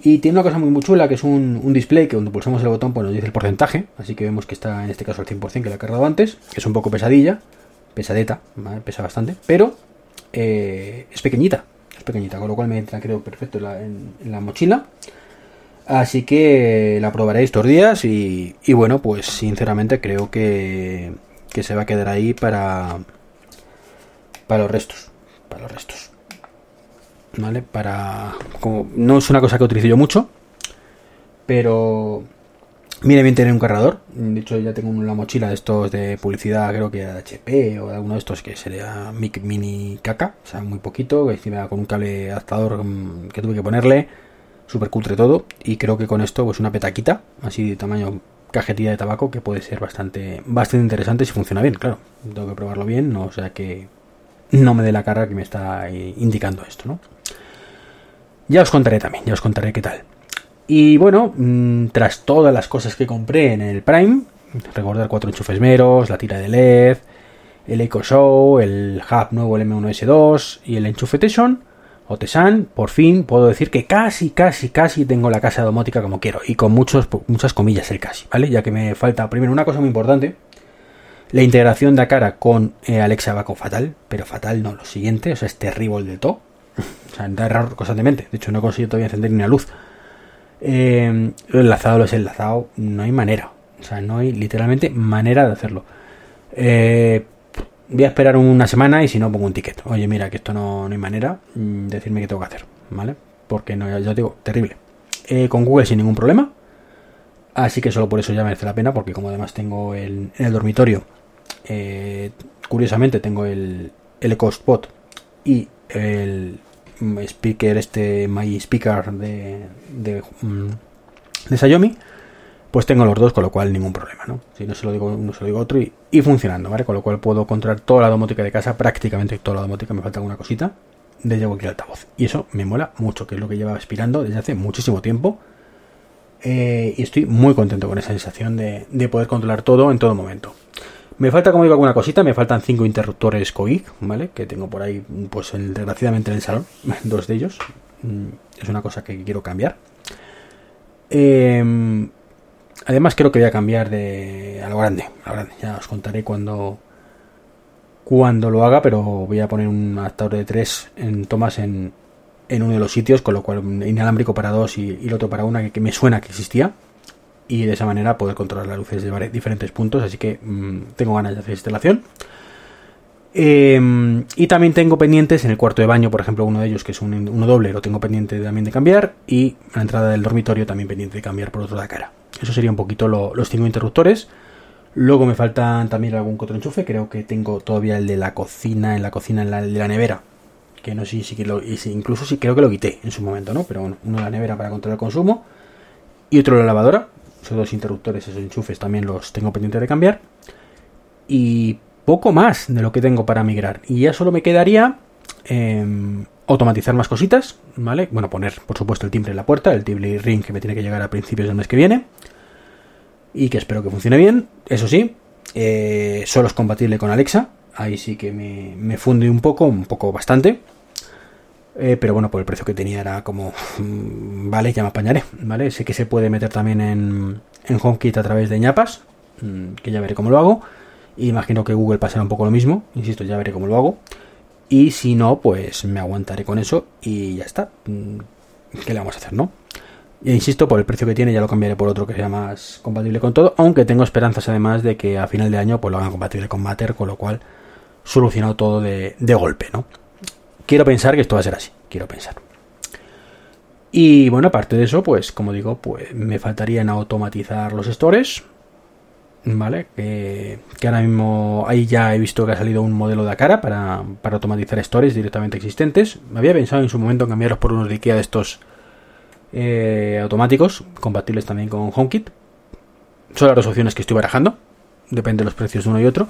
Y 0.00 0.18
tiene 0.18 0.38
una 0.38 0.44
cosa 0.44 0.58
muy, 0.58 0.70
muy 0.70 0.82
chula 0.82 1.08
que 1.08 1.14
es 1.14 1.24
un, 1.24 1.72
display 1.72 2.06
que 2.06 2.14
cuando 2.14 2.30
pulsamos 2.30 2.62
el 2.62 2.68
botón 2.68 2.92
pues 2.92 3.04
nos 3.04 3.12
dice 3.12 3.26
el 3.26 3.32
porcentaje, 3.32 3.86
así 3.98 4.14
que 4.14 4.24
vemos 4.24 4.46
que 4.46 4.54
está 4.54 4.84
en 4.84 4.90
este 4.90 5.04
caso 5.04 5.22
al 5.22 5.26
100% 5.26 5.62
que 5.62 5.68
lo 5.68 5.74
ha 5.74 5.78
cargado 5.78 6.06
antes, 6.06 6.38
es 6.54 6.64
un 6.66 6.72
poco 6.72 6.90
pesadilla, 6.90 7.40
pesadeta, 7.94 8.40
pesa 8.84 9.02
bastante, 9.02 9.34
pero 9.46 9.74
eh, 10.32 11.06
es 11.10 11.20
pequeñita, 11.20 11.64
es 11.96 12.04
pequeñita, 12.04 12.38
con 12.38 12.46
lo 12.46 12.54
cual 12.54 12.68
me 12.68 12.78
entra 12.78 13.00
creo 13.00 13.20
perfecto 13.22 13.58
en 13.58 14.14
la, 14.24 14.40
mochila. 14.40 14.86
Así 15.86 16.22
que 16.22 16.98
la 17.00 17.10
probaré 17.12 17.42
estos 17.42 17.66
días 17.66 18.04
y 18.04 18.54
bueno, 18.74 19.00
pues 19.00 19.26
sinceramente 19.26 20.00
creo 20.00 20.30
que, 20.30 21.12
que 21.52 21.62
se 21.62 21.74
va 21.74 21.82
a 21.82 21.86
quedar 21.86 22.08
ahí 22.08 22.34
para 22.34 22.98
para 24.46 24.62
los 24.62 24.70
restos 24.70 25.10
para 25.48 25.62
los 25.62 25.72
restos 25.72 26.10
vale 27.36 27.62
para 27.62 28.34
como 28.60 28.88
no 28.94 29.18
es 29.18 29.30
una 29.30 29.40
cosa 29.40 29.58
que 29.58 29.64
utilizo 29.64 29.86
yo 29.86 29.96
mucho 29.96 30.28
pero 31.46 32.24
mire 33.02 33.22
bien 33.22 33.34
tener 33.34 33.52
un 33.52 33.58
cargador. 33.58 34.00
De 34.12 34.40
hecho 34.40 34.58
ya 34.58 34.74
tengo 34.74 34.90
una 34.90 35.14
mochila 35.14 35.48
de 35.48 35.54
estos 35.54 35.90
de 35.90 36.18
publicidad 36.18 36.68
creo 36.70 36.90
que 36.90 36.98
de 36.98 37.10
HP 37.10 37.80
o 37.80 37.88
de 37.88 37.94
alguno 37.94 38.14
de 38.14 38.18
estos 38.18 38.42
que 38.42 38.56
sería 38.56 39.12
mini 39.12 39.98
caca 40.02 40.34
o 40.44 40.46
sea 40.46 40.60
muy 40.60 40.78
poquito 40.78 41.30
encima 41.30 41.68
con 41.68 41.80
un 41.80 41.86
cable 41.86 42.30
adaptador 42.30 42.84
mm, 42.84 43.28
que 43.28 43.42
tuve 43.42 43.54
que 43.54 43.62
ponerle 43.62 44.08
super 44.66 44.90
cutre 44.90 45.16
todo 45.16 45.46
y 45.64 45.76
creo 45.76 45.96
que 45.96 46.06
con 46.06 46.20
esto 46.20 46.44
pues 46.44 46.60
una 46.60 46.72
petaquita 46.72 47.22
así 47.42 47.70
de 47.70 47.76
tamaño 47.76 48.20
cajetilla 48.50 48.90
de 48.90 48.96
tabaco 48.96 49.30
que 49.30 49.40
puede 49.40 49.62
ser 49.62 49.80
bastante, 49.80 50.42
bastante 50.46 50.84
interesante 50.84 51.24
si 51.24 51.32
funciona 51.32 51.62
bien, 51.62 51.74
claro. 51.74 51.98
Tengo 52.34 52.48
que 52.48 52.54
probarlo 52.54 52.84
bien, 52.84 53.12
no 53.12 53.24
o 53.24 53.32
sea 53.32 53.50
que 53.50 53.88
no 54.50 54.74
me 54.74 54.82
dé 54.82 54.92
la 54.92 55.02
cara 55.02 55.28
que 55.28 55.34
me 55.34 55.42
está 55.42 55.90
indicando 55.90 56.64
esto, 56.66 56.84
¿no? 56.86 57.00
Ya 58.48 58.62
os 58.62 58.70
contaré 58.70 58.98
también, 58.98 59.24
ya 59.26 59.34
os 59.34 59.40
contaré 59.40 59.72
qué 59.72 59.82
tal. 59.82 60.02
Y 60.66 60.96
bueno, 60.96 61.32
mm, 61.36 61.88
tras 61.88 62.24
todas 62.24 62.52
las 62.52 62.68
cosas 62.68 62.96
que 62.96 63.06
compré 63.06 63.52
en 63.52 63.60
el 63.60 63.82
Prime, 63.82 64.22
recordar 64.74 65.08
cuatro 65.08 65.30
enchufes 65.30 65.60
meros, 65.60 66.08
la 66.08 66.18
tira 66.18 66.38
de 66.38 66.48
LED, 66.48 66.98
el 67.66 67.80
Echo 67.82 68.02
Show, 68.02 68.58
el 68.60 69.02
hub 69.10 69.28
nuevo, 69.32 69.56
el 69.56 69.68
M1S2 69.68 70.60
y 70.64 70.76
el 70.76 70.86
enchufe 70.86 71.18
o 72.08 72.16
Tesan, 72.16 72.66
por 72.74 72.88
fin 72.88 73.24
puedo 73.24 73.46
decir 73.46 73.70
que 73.70 73.84
casi, 73.84 74.30
casi, 74.30 74.70
casi 74.70 75.04
tengo 75.04 75.30
la 75.30 75.40
casa 75.40 75.62
domótica 75.62 76.00
como 76.02 76.20
quiero. 76.20 76.40
Y 76.46 76.54
con 76.54 76.72
muchos, 76.72 77.08
muchas 77.26 77.52
comillas 77.52 77.90
el 77.90 78.00
casi, 78.00 78.26
¿vale? 78.30 78.48
Ya 78.48 78.62
que 78.62 78.70
me 78.70 78.94
falta 78.94 79.28
primero 79.28 79.52
una 79.52 79.64
cosa 79.64 79.80
muy 79.80 79.88
importante. 79.88 80.34
La 81.30 81.42
integración 81.42 81.94
de 81.94 82.08
cara 82.08 82.36
con 82.36 82.72
eh, 82.86 83.02
Alexa 83.02 83.34
va 83.34 83.44
con 83.44 83.56
fatal, 83.56 83.94
pero 84.08 84.24
fatal 84.24 84.62
no, 84.62 84.72
lo 84.74 84.86
siguiente, 84.86 85.32
o 85.32 85.36
sea, 85.36 85.46
es 85.46 85.56
terrible 85.56 86.10
de 86.10 86.16
todo. 86.16 86.40
o 87.12 87.14
sea, 87.14 87.28
da 87.28 87.44
error 87.44 87.76
constantemente. 87.76 88.26
De 88.30 88.36
hecho, 88.38 88.50
no 88.50 88.60
he 88.60 88.62
conseguido 88.62 88.88
todavía 88.88 89.06
encender 89.06 89.30
ni 89.30 89.36
una 89.36 89.48
luz. 89.48 89.68
Eh, 90.62 91.32
lo 91.48 91.60
enlazado, 91.60 91.98
lo 91.98 92.04
es 92.04 92.14
enlazado, 92.14 92.68
no 92.76 93.02
hay 93.02 93.12
manera. 93.12 93.52
O 93.78 93.82
sea, 93.82 94.00
no 94.00 94.16
hay 94.16 94.32
literalmente 94.32 94.88
manera 94.88 95.46
de 95.46 95.52
hacerlo. 95.52 95.84
Eh, 96.52 97.26
voy 97.88 98.04
a 98.04 98.08
esperar 98.08 98.36
una 98.36 98.66
semana 98.66 99.02
y 99.02 99.08
si 99.08 99.18
no 99.18 99.30
pongo 99.30 99.46
un 99.46 99.52
ticket. 99.52 99.82
Oye, 99.84 100.06
mira, 100.06 100.30
que 100.30 100.36
esto 100.36 100.52
no, 100.52 100.86
hay 100.86 100.98
manera, 100.98 101.38
mm, 101.54 101.88
decirme 101.88 102.20
qué 102.20 102.28
tengo 102.28 102.40
que 102.40 102.46
hacer, 102.46 102.64
¿vale? 102.90 103.16
Porque 103.46 103.76
no, 103.76 103.98
ya, 103.98 104.14
digo, 104.14 104.36
terrible. 104.42 104.76
Eh, 105.26 105.48
con 105.48 105.64
Google 105.64 105.86
sin 105.86 105.98
ningún 105.98 106.14
problema. 106.14 106.52
Así 107.54 107.80
que 107.80 107.90
solo 107.90 108.08
por 108.08 108.20
eso 108.20 108.32
ya 108.32 108.44
merece 108.44 108.66
la 108.66 108.74
pena, 108.74 108.94
porque 108.94 109.12
como 109.12 109.28
además 109.28 109.52
tengo 109.52 109.94
el, 109.94 110.30
en 110.36 110.46
el 110.46 110.52
dormitorio, 110.52 111.02
eh, 111.64 112.30
curiosamente 112.68 113.20
tengo 113.20 113.46
el, 113.46 113.90
el 114.20 114.32
Echo 114.32 114.48
Spot 114.48 114.88
y 115.44 115.68
el 115.88 116.60
speaker, 117.00 117.78
este 117.78 118.28
My 118.28 118.56
Speaker 118.56 119.12
de, 119.12 119.66
de, 119.92 120.22
mm, 120.42 120.68
de 121.48 121.56
pues 122.70 122.84
tengo 122.84 123.04
los 123.04 123.14
dos, 123.14 123.32
con 123.32 123.42
lo 123.42 123.50
cual 123.50 123.72
ningún 123.72 123.92
problema, 123.92 124.24
¿no? 124.26 124.40
Si 124.56 124.66
no 124.66 124.74
se 124.74 124.84
lo 124.84 124.92
digo 124.92 125.06
uno, 125.06 125.32
se 125.32 125.40
lo 125.40 125.46
digo 125.46 125.58
otro 125.58 125.80
y, 125.80 126.22
funcionando, 126.22 126.68
¿vale? 126.68 126.84
Con 126.84 126.94
lo 126.94 127.02
cual 127.02 127.18
puedo 127.18 127.46
controlar 127.46 127.80
toda 127.80 128.02
la 128.02 128.10
domótica 128.10 128.42
de 128.42 128.52
casa, 128.52 128.76
prácticamente 128.76 129.38
toda 129.38 129.56
la 129.56 129.62
domótica, 129.62 129.94
me 129.94 130.02
falta 130.02 130.18
alguna 130.18 130.36
cosita, 130.36 130.72
desde 131.22 131.46
cualquier 131.46 131.70
altavoz. 131.70 132.06
Y 132.16 132.26
eso 132.26 132.46
me 132.52 132.64
mola 132.66 132.92
mucho, 132.98 133.26
que 133.26 133.36
es 133.36 133.40
lo 133.40 133.48
que 133.48 133.56
lleva 133.56 133.74
aspirando 133.74 134.22
desde 134.22 134.38
hace 134.38 134.54
muchísimo 134.54 135.00
tiempo. 135.00 135.38
Eh, 136.42 136.94
y 136.96 137.02
estoy 137.02 137.26
muy 137.26 137.54
contento 137.54 137.88
con 137.88 137.98
esa 137.98 138.08
sensación 138.08 138.56
de, 138.56 139.08
poder 139.10 139.26
controlar 139.28 139.62
todo 139.62 139.90
en 139.90 139.98
todo 139.98 140.14
momento. 140.14 140.54
Me 141.16 141.30
falta, 141.30 141.50
como 141.50 141.64
digo, 141.64 141.74
alguna 141.74 141.94
cosita. 141.94 142.22
Me 142.22 142.34
faltan 142.34 142.60
cinco 142.60 142.84
interruptores 142.84 143.50
COIC, 143.50 143.92
¿vale? 144.00 144.30
Que 144.32 144.46
tengo 144.46 144.68
por 144.68 144.82
ahí, 144.82 145.02
pues 145.30 145.50
desgraciadamente 145.52 146.30
en 146.30 146.36
el 146.36 146.42
salón. 146.42 146.66
Dos 147.04 147.26
de 147.26 147.34
ellos. 147.34 147.58
Mm, 148.02 148.28
es 148.62 148.68
una 148.68 148.82
cosa 148.82 149.02
que 149.02 149.24
quiero 149.24 149.42
cambiar. 149.42 149.76
Em, 151.10 152.10
además, 152.86 153.14
creo 153.14 153.32
que 153.32 153.38
voy 153.38 153.48
a 153.48 153.50
cambiar 153.50 153.90
de 153.90 154.62
a 154.64 154.68
lo 154.68 154.78
grande. 154.78 155.04
Ya 155.62 155.76
os 155.76 155.86
contaré 155.88 156.24
cuando 156.24 156.78
cuando 158.08 158.50
lo 158.50 158.64
haga, 158.64 158.80
pero 158.80 159.02
voy 159.02 159.40
a 159.40 159.48
poner 159.48 159.68
un 159.68 159.98
adaptador 159.98 160.32
de 160.32 160.44
3 160.46 160.92
en 160.96 161.26
tomas 161.26 161.58
en, 161.58 161.92
en 162.48 162.62
uno 162.62 162.72
de 162.72 162.78
los 162.78 162.90
sitios, 162.90 163.20
con 163.20 163.34
lo 163.34 163.42
cual 163.42 163.62
inalámbrico 163.86 164.32
para 164.32 164.48
dos 164.48 164.78
y, 164.78 164.98
el 165.04 165.12
otro 165.12 165.28
para 165.28 165.44
una 165.44 165.70
que, 165.70 165.80
me 165.80 165.92
suena 165.92 166.20
que 166.20 166.28
existía. 166.28 166.72
Y 167.48 167.66
de 167.66 167.74
esa 167.74 167.84
manera 167.84 168.16
poder 168.18 168.34
controlar 168.34 168.66
las 168.66 168.78
luces 168.78 169.02
de 169.02 169.28
diferentes 169.28 169.70
puntos. 169.72 170.02
Así 170.02 170.16
que 170.16 170.38
mm, 170.42 170.94
tengo 170.96 171.14
ganas 171.14 171.34
de 171.34 171.40
hacer 171.40 171.52
instalación. 171.52 172.02
Em, 173.34 174.24
y 174.36 174.46
también 174.46 174.72
tengo 174.72 174.96
pendientes 174.96 175.44
en 175.44 175.50
el 175.50 175.58
cuarto 175.58 175.82
de 175.82 175.86
baño, 175.86 176.10
por 176.10 176.22
ejemplo, 176.22 176.46
uno 176.46 176.60
de 176.60 176.68
ellos 176.68 176.84
que 176.84 176.92
es 176.92 177.02
un, 177.02 177.28
uno 177.28 177.46
doble, 177.46 177.74
lo 177.74 177.82
tengo 177.82 178.00
pendiente 178.00 178.40
también 178.40 178.64
de 178.64 178.70
cambiar. 178.70 179.14
Y 179.26 179.56
la 179.74 179.82
entrada 179.82 180.10
del 180.10 180.22
dormitorio 180.22 180.66
también 180.66 180.88
pendiente 180.88 181.18
de 181.18 181.22
cambiar 181.22 181.50
por 181.50 181.62
otro 181.62 181.78
de 181.78 181.88
cara. 181.88 182.10
Eso 182.42 182.52
sería 182.52 182.70
un 182.70 182.76
poquito 182.76 183.08
los 183.08 183.48
cinco 183.48 183.66
interruptores. 183.66 184.28
Luego 184.94 185.26
me 185.26 185.34
faltan 185.34 185.88
también 185.88 186.14
algún 186.14 186.36
otro 186.38 186.54
enchufe. 186.54 186.84
Creo 186.84 187.08
que 187.08 187.22
tengo 187.22 187.60
todavía 187.60 187.98
el 187.98 188.06
de 188.06 188.16
la 188.16 188.34
cocina, 188.34 188.96
en 188.96 189.02
la 189.02 189.10
cocina, 189.10 189.42
en 189.42 189.50
la, 189.50 189.62
de 189.62 189.78
la 189.78 189.88
nevera. 189.88 190.22
Que 190.82 190.94
no 190.94 191.04
sé 191.04 191.22
si, 191.22 191.34
que 191.34 191.44
lo, 191.44 191.60
incluso 191.62 192.24
sí 192.24 192.38
creo 192.38 192.54
que 192.54 192.60
lo 192.60 192.70
quité 192.70 193.00
en 193.02 193.10
su 193.10 193.22
momento, 193.22 193.52
¿no? 193.52 193.64
Pero 193.64 193.80
bueno, 193.80 193.96
uno 194.04 194.18
de 194.18 194.24
la 194.24 194.30
nevera 194.30 194.56
para 194.56 194.70
controlar 194.70 194.94
el 194.94 194.98
consumo. 194.98 195.44
Y 196.30 196.38
otro 196.38 196.56
de 196.56 196.62
la 196.62 196.66
lavadora. 196.66 197.08
Esos 197.42 197.56
dos 197.56 197.72
interruptores, 197.72 198.26
esos 198.26 198.40
enchufes 198.40 198.78
también 198.78 199.06
los 199.06 199.32
tengo 199.32 199.52
pendientes 199.52 199.80
de 199.80 199.86
cambiar. 199.86 200.20
Y 201.28 201.78
poco 202.04 202.32
más 202.32 202.66
de 202.68 202.82
lo 202.82 202.90
que 202.90 203.00
tengo 203.00 203.26
para 203.26 203.44
migrar. 203.44 203.80
Y 203.86 204.00
ya 204.00 204.12
solo 204.12 204.32
me 204.32 204.42
quedaría 204.42 204.98
em, 205.44 206.24
automatizar 206.48 206.94
más 206.94 207.08
cositas, 207.08 207.56
¿vale? 207.76 208.08
Bueno, 208.10 208.30
poner, 208.30 208.54
por 208.66 208.76
supuesto, 208.76 209.06
el 209.06 209.12
timbre 209.12 209.32
en 209.32 209.36
la 209.36 209.46
puerta, 209.46 209.72
el 209.72 209.84
timbre 209.84 210.18
ring 210.18 210.42
que 210.42 210.52
me 210.52 210.60
tiene 210.60 210.74
que 210.74 210.82
llegar 210.82 211.02
a 211.02 211.10
principios 211.10 211.46
del 211.46 211.56
mes 211.56 211.68
que 211.68 211.76
viene 211.76 212.06
y 213.34 213.50
que 213.50 213.58
espero 213.58 213.82
que 213.82 213.90
funcione 213.90 214.16
bien. 214.16 214.48
Eso 214.66 214.88
sí, 214.88 215.14
eh, 215.54 216.24
solo 216.26 216.48
es 216.48 216.54
compatible 216.54 216.98
con 216.98 217.10
Alexa. 217.10 217.50
Ahí 217.76 217.98
sí 217.98 218.16
que 218.16 218.32
me, 218.32 218.96
funde 218.96 219.28
un 219.30 219.40
poco, 219.40 219.66
un 219.66 219.84
poco 219.84 220.10
bastante. 220.10 220.60
Eh, 221.78 221.96
pero 222.00 222.12
bueno, 222.12 222.30
por 222.30 222.40
el 222.40 222.46
precio 222.46 222.64
que 222.64 222.74
tenía 222.74 223.00
era 223.00 223.22
como, 223.22 223.52
mm, 223.78 224.50
vale, 224.50 224.72
ya 224.72 224.82
me 224.82 224.88
apañaré, 224.88 225.22
¿vale? 225.40 225.70
Sé 225.70 225.84
que 225.84 225.94
se 225.94 226.06
puede 226.06 226.28
meter 226.28 226.48
también 226.48 226.80
en, 226.80 227.40
en 227.66 227.78
HomeKit 227.80 228.16
a 228.16 228.22
través 228.24 228.48
de 228.48 228.58
ñapas, 228.58 229.02
mm, 229.42 229.74
que 229.74 229.92
ya 229.92 230.00
veré 230.00 230.14
cómo 230.16 230.30
lo 230.30 230.38
hago. 230.38 230.62
Imagino 231.18 231.62
que 231.62 231.74
Google 231.74 231.98
pasará 231.98 232.22
un 232.22 232.28
poco 232.28 232.44
lo 232.44 232.50
mismo, 232.50 232.82
insisto, 232.96 233.22
ya 233.22 233.36
veré 233.36 233.52
cómo 233.52 233.68
lo 233.68 233.76
hago. 233.76 233.98
Y 234.68 234.90
si 234.90 235.14
no, 235.14 235.40
pues 235.40 235.84
me 235.84 236.00
aguantaré 236.00 236.44
con 236.44 236.58
eso 236.58 236.86
y 237.00 237.36
ya 237.36 237.44
está. 237.44 237.70
Mm, 237.86 238.18
¿Qué 238.84 238.92
le 238.92 239.00
vamos 239.00 239.14
a 239.14 239.18
hacer, 239.18 239.32
no? 239.32 239.50
E 240.24 240.32
insisto, 240.34 240.66
por 240.66 240.78
el 240.80 240.84
precio 240.84 241.06
que 241.06 241.14
tiene 241.14 241.32
ya 241.32 241.40
lo 241.40 241.48
cambiaré 241.48 241.76
por 241.76 241.88
otro 241.88 242.06
que 242.06 242.14
sea 242.14 242.28
más 242.28 242.80
compatible 242.82 243.20
con 243.20 243.32
todo, 243.32 243.54
aunque 243.56 243.84
tengo 243.84 244.02
esperanzas 244.02 244.48
además 244.48 244.82
de 244.82 244.96
que 244.96 245.16
a 245.16 245.28
final 245.28 245.50
de 245.50 245.58
año 245.58 245.80
pues 245.80 245.92
lo 245.92 245.98
hagan 245.98 246.10
compatible 246.10 246.48
con 246.48 246.60
Matter, 246.60 246.94
con 246.94 247.06
lo 247.06 247.16
cual 247.16 247.40
solucionado 248.02 248.56
todo 248.56 248.80
de, 248.80 249.14
golpe, 249.20 249.68
¿no? 249.72 249.84
Quiero 250.66 250.84
pensar 250.84 251.14
que 251.14 251.20
esto 251.20 251.36
va 251.36 251.40
a 251.40 251.44
ser 251.44 251.54
así, 251.54 251.70
quiero 251.88 252.08
pensar. 252.08 252.34
Y 253.92 254.28
bueno, 254.28 254.48
aparte 254.48 254.76
de 254.76 254.84
eso, 254.84 255.02
pues 255.02 255.30
como 255.30 255.52
digo, 255.52 255.78
pues 255.80 256.12
me 256.14 256.38
faltaría 256.38 256.82
en 256.82 256.88
automatizar 256.88 257.72
los 257.72 257.86
stores, 257.86 258.42
¿vale? 259.56 259.86
Que, 259.96 260.58
ahora 260.84 261.00
mismo 261.00 261.64
ahí 261.68 261.86
ya 261.86 262.14
he 262.14 262.18
visto 262.18 262.44
que 262.46 262.52
ha 262.52 262.56
salido 262.56 262.82
un 262.82 262.92
modelo 262.92 263.24
de 263.24 263.36
cara 263.36 263.60
para, 263.60 264.02
para 264.22 264.36
automatizar 264.36 264.82
stores 264.84 265.14
directamente 265.14 265.56
existentes. 265.56 266.18
Me 266.30 266.40
había 266.40 266.52
pensado 266.52 266.82
en 266.82 266.88
su 266.88 266.98
momento 266.98 267.24
en 267.24 267.30
cambiarlos 267.30 267.58
por 267.58 267.72
unos 267.72 267.88
de 267.88 267.94
IKEA 267.94 268.14
de 268.14 268.20
estos 268.20 268.60
eh, 269.52 270.18
automáticos, 270.22 270.84
compatibles 271.00 271.46
también 271.46 271.68
con 271.68 271.90
HomeKit. 271.94 272.30
Son 273.34 273.48
las 273.48 273.56
dos 273.56 273.66
opciones 273.66 273.94
que 273.94 274.02
estoy 274.02 274.14
barajando, 274.14 274.56
depende 275.10 275.42
de 275.42 275.46
los 275.46 275.54
precios 275.54 275.84
de 275.84 275.90
uno 275.90 276.00
y 276.00 276.06
otro. 276.06 276.28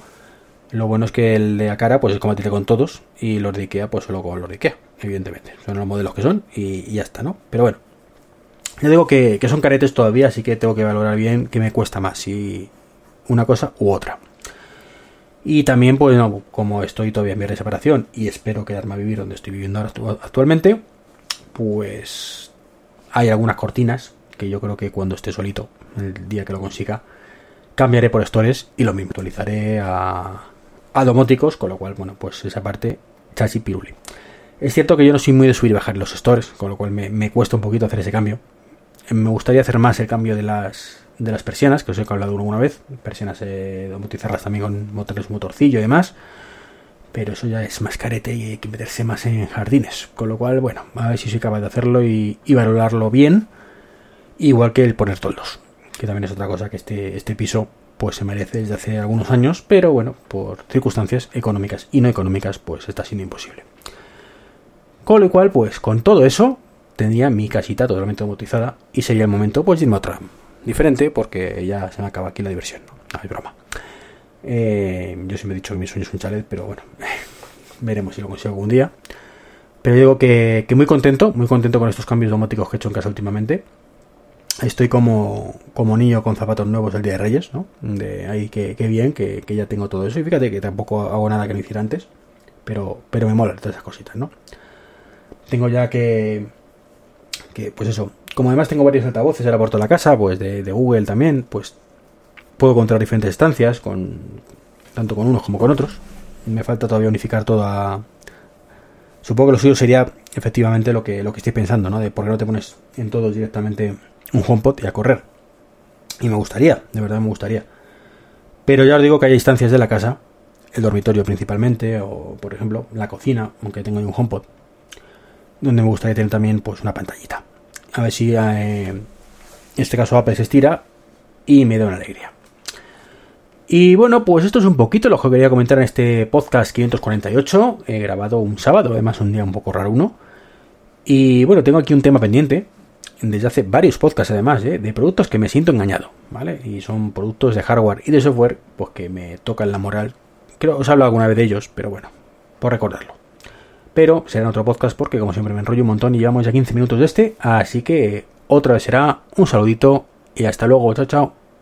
Lo 0.71 0.87
bueno 0.87 1.05
es 1.05 1.11
que 1.11 1.35
el 1.35 1.57
de 1.57 1.69
Akara 1.69 1.99
pues 1.99 2.13
es 2.13 2.19
compatible 2.19 2.51
con 2.51 2.65
todos 2.65 3.01
y 3.19 3.39
los 3.39 3.53
de 3.53 3.61
Ikea 3.63 3.89
pues 3.89 4.05
solo 4.05 4.21
con 4.21 4.39
los 4.39 4.49
de 4.49 4.55
Ikea, 4.55 4.77
evidentemente. 5.01 5.53
Son 5.65 5.77
los 5.77 5.87
modelos 5.87 6.13
que 6.13 6.21
son 6.21 6.43
y, 6.55 6.83
ya 6.93 7.01
está, 7.01 7.23
¿no? 7.23 7.37
Pero 7.49 7.63
bueno, 7.63 7.79
ya 8.81 8.89
digo 8.89 9.07
que, 9.07 9.39
son 9.49 9.61
caretes 9.61 9.93
todavía, 9.93 10.27
así 10.27 10.43
que 10.43 10.55
tengo 10.55 10.75
que 10.75 10.83
valorar 10.83 11.15
bien 11.15 11.47
qué 11.47 11.59
me 11.59 11.71
cuesta 11.71 11.99
más, 11.99 12.19
si 12.19 12.69
una 13.29 13.45
cosa 13.45 13.73
u 13.79 13.91
otra. 13.91 14.19
Y 15.45 15.63
también, 15.63 15.97
pues 15.97 16.17
no, 16.17 16.41
como 16.51 16.83
estoy 16.83 17.11
todavía 17.11 17.33
en 17.33 17.39
mi 17.39 17.47
separación 17.47 18.07
y 18.13 18.27
espero 18.27 18.65
quedarme 18.65 18.95
a 18.95 18.97
vivir 18.97 19.19
donde 19.19 19.35
estoy 19.35 19.53
viviendo 19.53 19.79
ahora 19.79 20.17
actualmente, 20.21 20.81
pues 21.53 22.51
hay 23.11 23.29
algunas 23.29 23.55
cortinas 23.55 24.13
que 24.37 24.49
yo 24.49 24.59
creo 24.59 24.75
que 24.75 24.91
cuando 24.91 25.15
esté 25.15 25.31
solito, 25.31 25.69
el 25.97 26.27
día 26.27 26.43
que 26.43 26.53
lo 26.53 26.59
consiga, 26.59 27.03
cambiaré 27.75 28.09
por 28.09 28.25
stores 28.25 28.69
y 28.75 28.83
lo 28.83 28.93
mismo 28.93 29.11
actualizaré 29.11 29.79
a, 29.79 30.43
a 30.93 31.05
domóticos, 31.05 31.57
con 31.57 31.69
lo 31.69 31.77
cual, 31.77 31.93
bueno, 31.93 32.15
pues 32.19 32.43
esa 32.45 32.61
parte, 32.61 32.99
chachi 33.35 33.59
piruli. 33.59 33.93
Es 34.59 34.73
cierto 34.73 34.97
que 34.97 35.05
yo 35.05 35.13
no 35.13 35.19
soy 35.19 35.33
muy 35.33 35.47
de 35.47 35.53
subir 35.53 35.71
y 35.71 35.75
bajar 35.75 35.95
los 35.97 36.11
stores, 36.11 36.47
con 36.47 36.69
lo 36.69 36.77
cual 36.77 36.91
me, 36.91 37.31
cuesta 37.31 37.55
un 37.55 37.61
poquito 37.61 37.85
hacer 37.85 37.99
ese 37.99 38.11
cambio. 38.11 38.39
Me 39.09 39.29
gustaría 39.29 39.61
hacer 39.61 39.79
más 39.79 39.99
el 39.99 40.07
cambio 40.07 40.35
de 40.35 40.43
las, 40.43 40.98
de 41.19 41.31
las 41.31 41.43
persianas, 41.43 41.83
que 41.83 41.91
os 41.91 41.99
he 41.99 42.05
hablado 42.09 42.31
alguna 42.31 42.57
vez. 42.57 42.81
Persianas, 43.03 43.39
eh, 43.41 43.95
también 44.43 44.63
con 44.63 44.93
motores, 44.95 45.29
motorcillo 45.29 45.79
y 45.79 45.81
demás 45.81 46.15
pero 47.11 47.33
eso 47.33 47.47
ya 47.47 47.63
es 47.63 47.81
más 47.81 47.97
carete 47.97 48.33
y 48.33 48.51
hay 48.51 48.57
que 48.57 48.69
meterse 48.69 49.03
más 49.03 49.25
en 49.25 49.47
jardines. 49.47 50.09
Con 50.15 50.29
lo 50.29 50.37
cual, 50.37 50.59
bueno, 50.59 50.83
a 50.95 51.09
ver 51.09 51.17
si 51.17 51.29
soy 51.29 51.39
capaz 51.39 51.59
de 51.59 51.67
hacerlo 51.67 52.03
y, 52.03 52.37
valorarlo 52.47 53.09
bien, 53.09 53.47
igual 54.37 54.73
que 54.73 54.83
el 54.83 54.95
poner 54.95 55.19
toldos, 55.19 55.59
que 55.97 56.07
también 56.07 56.25
es 56.25 56.31
otra 56.31 56.47
cosa 56.47 56.69
que 56.69 56.77
este, 56.77 57.17
este 57.17 57.35
piso 57.35 57.67
pues 57.97 58.15
se 58.15 58.23
merece 58.23 58.59
desde 58.59 58.75
hace 58.75 58.97
algunos 58.97 59.29
años, 59.31 59.61
pero 59.67 59.91
bueno, 59.91 60.15
por 60.29 60.59
circunstancias 60.69 61.29
económicas 61.33 61.89
y 61.91 61.99
no 61.99 62.07
económicas, 62.07 62.57
pues 62.57 62.87
está 62.87 63.03
siendo 63.03 63.23
imposible. 63.23 63.63
Con 65.03 65.19
lo 65.19 65.29
cual, 65.29 65.51
pues 65.51 65.81
con 65.81 66.01
todo 66.01 66.25
eso, 66.25 66.59
tendría 66.95 67.29
mi 67.29 67.49
casita 67.49 67.87
totalmente 67.87 68.23
domotizada 68.23 68.77
y 68.93 69.01
sería 69.01 69.23
el 69.23 69.29
momento 69.29 69.65
pues 69.65 69.79
de 69.79 69.85
irme 69.85 69.95
a 69.95 69.97
otra 69.97 70.19
diferente 70.65 71.11
porque 71.11 71.65
ya 71.65 71.91
se 71.91 72.01
me 72.01 72.07
acaba 72.07 72.29
aquí 72.29 72.43
la 72.43 72.49
diversión, 72.49 72.81
no, 72.87 73.19
hay 73.21 73.27
broma. 73.27 73.53
Eh, 74.43 75.17
yo 75.27 75.37
siempre 75.37 75.53
he 75.53 75.55
dicho 75.55 75.73
que 75.73 75.79
mi 75.79 75.87
sueño 75.87 76.03
es 76.03 76.13
un 76.13 76.19
chalet, 76.19 76.45
pero 76.47 76.65
bueno, 76.65 76.81
veremos 77.81 78.15
si 78.15 78.21
lo 78.21 78.27
consigo 78.27 78.53
algún 78.53 78.69
día. 78.69 78.91
Pero 79.81 79.95
digo 79.95 80.17
que, 80.17 80.65
muy 80.75 80.85
contento, 80.85 81.31
muy 81.33 81.47
contento 81.47 81.79
con 81.79 81.89
estos 81.89 82.05
cambios 82.05 82.31
domóticos 82.31 82.69
que 82.69 82.75
he 82.75 82.77
hecho 82.77 82.89
en 82.89 82.93
casa 82.93 83.07
últimamente. 83.07 83.63
Estoy 84.61 84.89
como, 84.89 85.55
como 85.73 85.95
niño 85.97 86.21
con 86.21 86.35
zapatos 86.35 86.67
nuevos 86.67 86.93
el 86.93 87.01
día 87.01 87.13
de 87.13 87.17
Reyes, 87.17 87.53
¿no? 87.53 87.65
De 87.81 88.27
ahí 88.27 88.49
que, 88.49 88.75
bien, 88.75 89.13
que, 89.13 89.41
ya 89.47 89.67
tengo 89.67 89.87
todo 89.87 90.05
eso. 90.05 90.19
Y 90.19 90.23
fíjate 90.23 90.51
que 90.51 90.59
tampoco 90.59 91.01
hago 91.03 91.29
nada 91.29 91.47
que 91.47 91.53
no 91.53 91.59
hiciera 91.59 91.79
antes, 91.79 92.07
pero, 92.65 93.01
pero 93.09 93.27
me 93.27 93.33
mola 93.33 93.55
todas 93.55 93.71
esas 93.71 93.83
cositas, 93.83 94.17
¿no? 94.17 94.31
Tengo 95.49 95.69
ya 95.69 95.89
que, 95.89 96.47
que, 97.53 97.71
pues 97.71 97.89
eso, 97.89 98.11
como 98.39 98.51
además 98.51 98.69
tengo 98.69 98.85
varios 98.85 99.03
altavoces 99.03 99.45
ahora 99.45 99.57
por 99.57 99.69
toda 99.69 99.83
la 99.83 99.89
casa, 99.89 100.17
pues 100.17 100.39
de, 100.39 100.71
Google 100.71 101.01
también, 101.01 101.43
pues 101.43 101.75
puedo 102.55 102.73
controlar 102.73 103.01
diferentes 103.01 103.31
estancias, 103.31 103.81
con, 103.81 104.17
tanto 104.93 105.13
con 105.13 105.27
unos 105.27 105.43
como 105.43 105.57
con 105.57 105.69
otros. 105.69 105.99
Me 106.45 106.63
falta 106.63 106.87
todavía 106.87 107.09
unificar 107.09 107.43
todo 107.43 107.65
a... 107.65 108.01
Supongo 109.23 109.49
que 109.49 109.51
lo 109.51 109.59
suyo 109.59 109.75
sería 109.75 110.09
efectivamente 110.33 110.93
lo 110.93 111.03
que, 111.03 111.21
lo 111.21 111.33
que 111.33 111.39
estoy 111.39 111.51
pensando, 111.51 111.89
¿no? 111.89 111.99
De 111.99 112.11
por 112.11 112.23
qué 112.23 112.31
no 112.31 112.37
te 112.37 112.45
pones 112.45 112.77
en 112.95 113.09
todos 113.09 113.35
directamente 113.35 113.97
un 114.31 114.43
HomePod 114.47 114.79
y 114.83 114.87
a 114.87 114.93
correr. 114.93 115.21
Y 116.21 116.29
me 116.29 116.35
gustaría, 116.35 116.83
de 116.93 117.01
verdad 117.01 117.19
me 117.19 117.27
gustaría. 117.27 117.65
Pero 118.63 118.85
ya 118.85 118.95
os 118.95 119.01
digo 119.01 119.19
que 119.19 119.25
hay 119.25 119.33
instancias 119.33 119.69
de 119.69 119.79
la 119.79 119.89
casa, 119.89 120.19
el 120.71 120.81
dormitorio 120.81 121.25
principalmente, 121.25 121.99
o 121.99 122.37
por 122.39 122.53
ejemplo 122.53 122.85
la 122.93 123.09
cocina, 123.09 123.51
aunque 123.61 123.83
tengo 123.83 123.99
un 123.99 124.13
HomePod, 124.15 124.43
donde 125.59 125.81
me 125.81 125.89
gustaría 125.89 126.15
tener 126.15 126.31
también 126.31 126.61
pues 126.61 126.79
una 126.79 126.93
pantallita. 126.93 127.43
A 127.99 128.03
ver 128.03 128.13
si 128.13 128.33
eh, 128.33 128.87
en 128.87 129.05
este 129.75 129.97
caso 129.97 130.17
Apple 130.17 130.33
se 130.33 130.43
estira 130.43 130.83
y 131.45 131.65
me 131.65 131.77
da 131.77 131.85
una 131.85 131.97
alegría. 131.97 132.31
Y 133.67 133.95
bueno, 133.95 134.23
pues 134.23 134.45
esto 134.45 134.59
es 134.59 134.65
un 134.65 134.77
poquito 134.77 135.09
lo 135.09 135.21
que 135.21 135.29
quería 135.29 135.49
comentar 135.49 135.79
en 135.79 135.83
este 135.83 136.25
podcast 136.25 136.73
548. 136.73 137.79
He 137.87 137.99
grabado 137.99 138.39
un 138.39 138.57
sábado, 138.57 138.93
además 138.93 139.19
un 139.19 139.33
día 139.33 139.43
un 139.43 139.51
poco 139.51 139.73
raro 139.73 139.91
uno. 139.91 140.15
Y 141.03 141.43
bueno, 141.43 141.61
tengo 141.61 141.77
aquí 141.77 141.93
un 141.93 142.01
tema 142.01 142.19
pendiente, 142.19 142.67
desde 143.21 143.47
hace 143.47 143.63
varios 143.63 143.97
podcasts 143.97 144.31
además, 144.31 144.63
¿eh? 144.63 144.79
de 144.79 144.93
productos 144.93 145.27
que 145.27 145.37
me 145.37 145.49
siento 145.49 145.73
engañado, 145.73 146.11
¿vale? 146.31 146.61
Y 146.63 146.79
son 146.79 147.11
productos 147.11 147.53
de 147.55 147.63
hardware 147.63 148.01
y 148.05 148.11
de 148.11 148.21
software, 148.21 148.59
pues 148.77 148.91
que 148.91 149.09
me 149.09 149.39
tocan 149.39 149.73
la 149.73 149.77
moral. 149.77 150.13
Creo 150.57 150.75
que 150.75 150.81
os 150.83 150.89
hablo 150.89 151.03
alguna 151.03 151.27
vez 151.27 151.35
de 151.35 151.43
ellos, 151.43 151.69
pero 151.75 151.89
bueno, 151.89 152.11
por 152.59 152.71
recordarlo. 152.71 153.18
Pero 153.93 154.23
será 154.27 154.43
en 154.43 154.49
otro 154.49 154.65
podcast 154.65 154.97
porque 154.97 155.19
como 155.19 155.33
siempre 155.33 155.53
me 155.53 155.59
enrollo 155.59 155.83
un 155.83 155.87
montón 155.87 156.15
y 156.15 156.19
llevamos 156.19 156.45
ya 156.45 156.51
15 156.51 156.73
minutos 156.73 156.99
de 156.99 157.05
este, 157.05 157.35
así 157.39 157.81
que 157.81 158.25
otra 158.47 158.73
vez 158.73 158.83
será 158.83 159.19
un 159.37 159.47
saludito 159.47 160.05
y 160.35 160.45
hasta 160.45 160.67
luego, 160.67 160.93
chao 160.93 161.05
chao. 161.05 161.38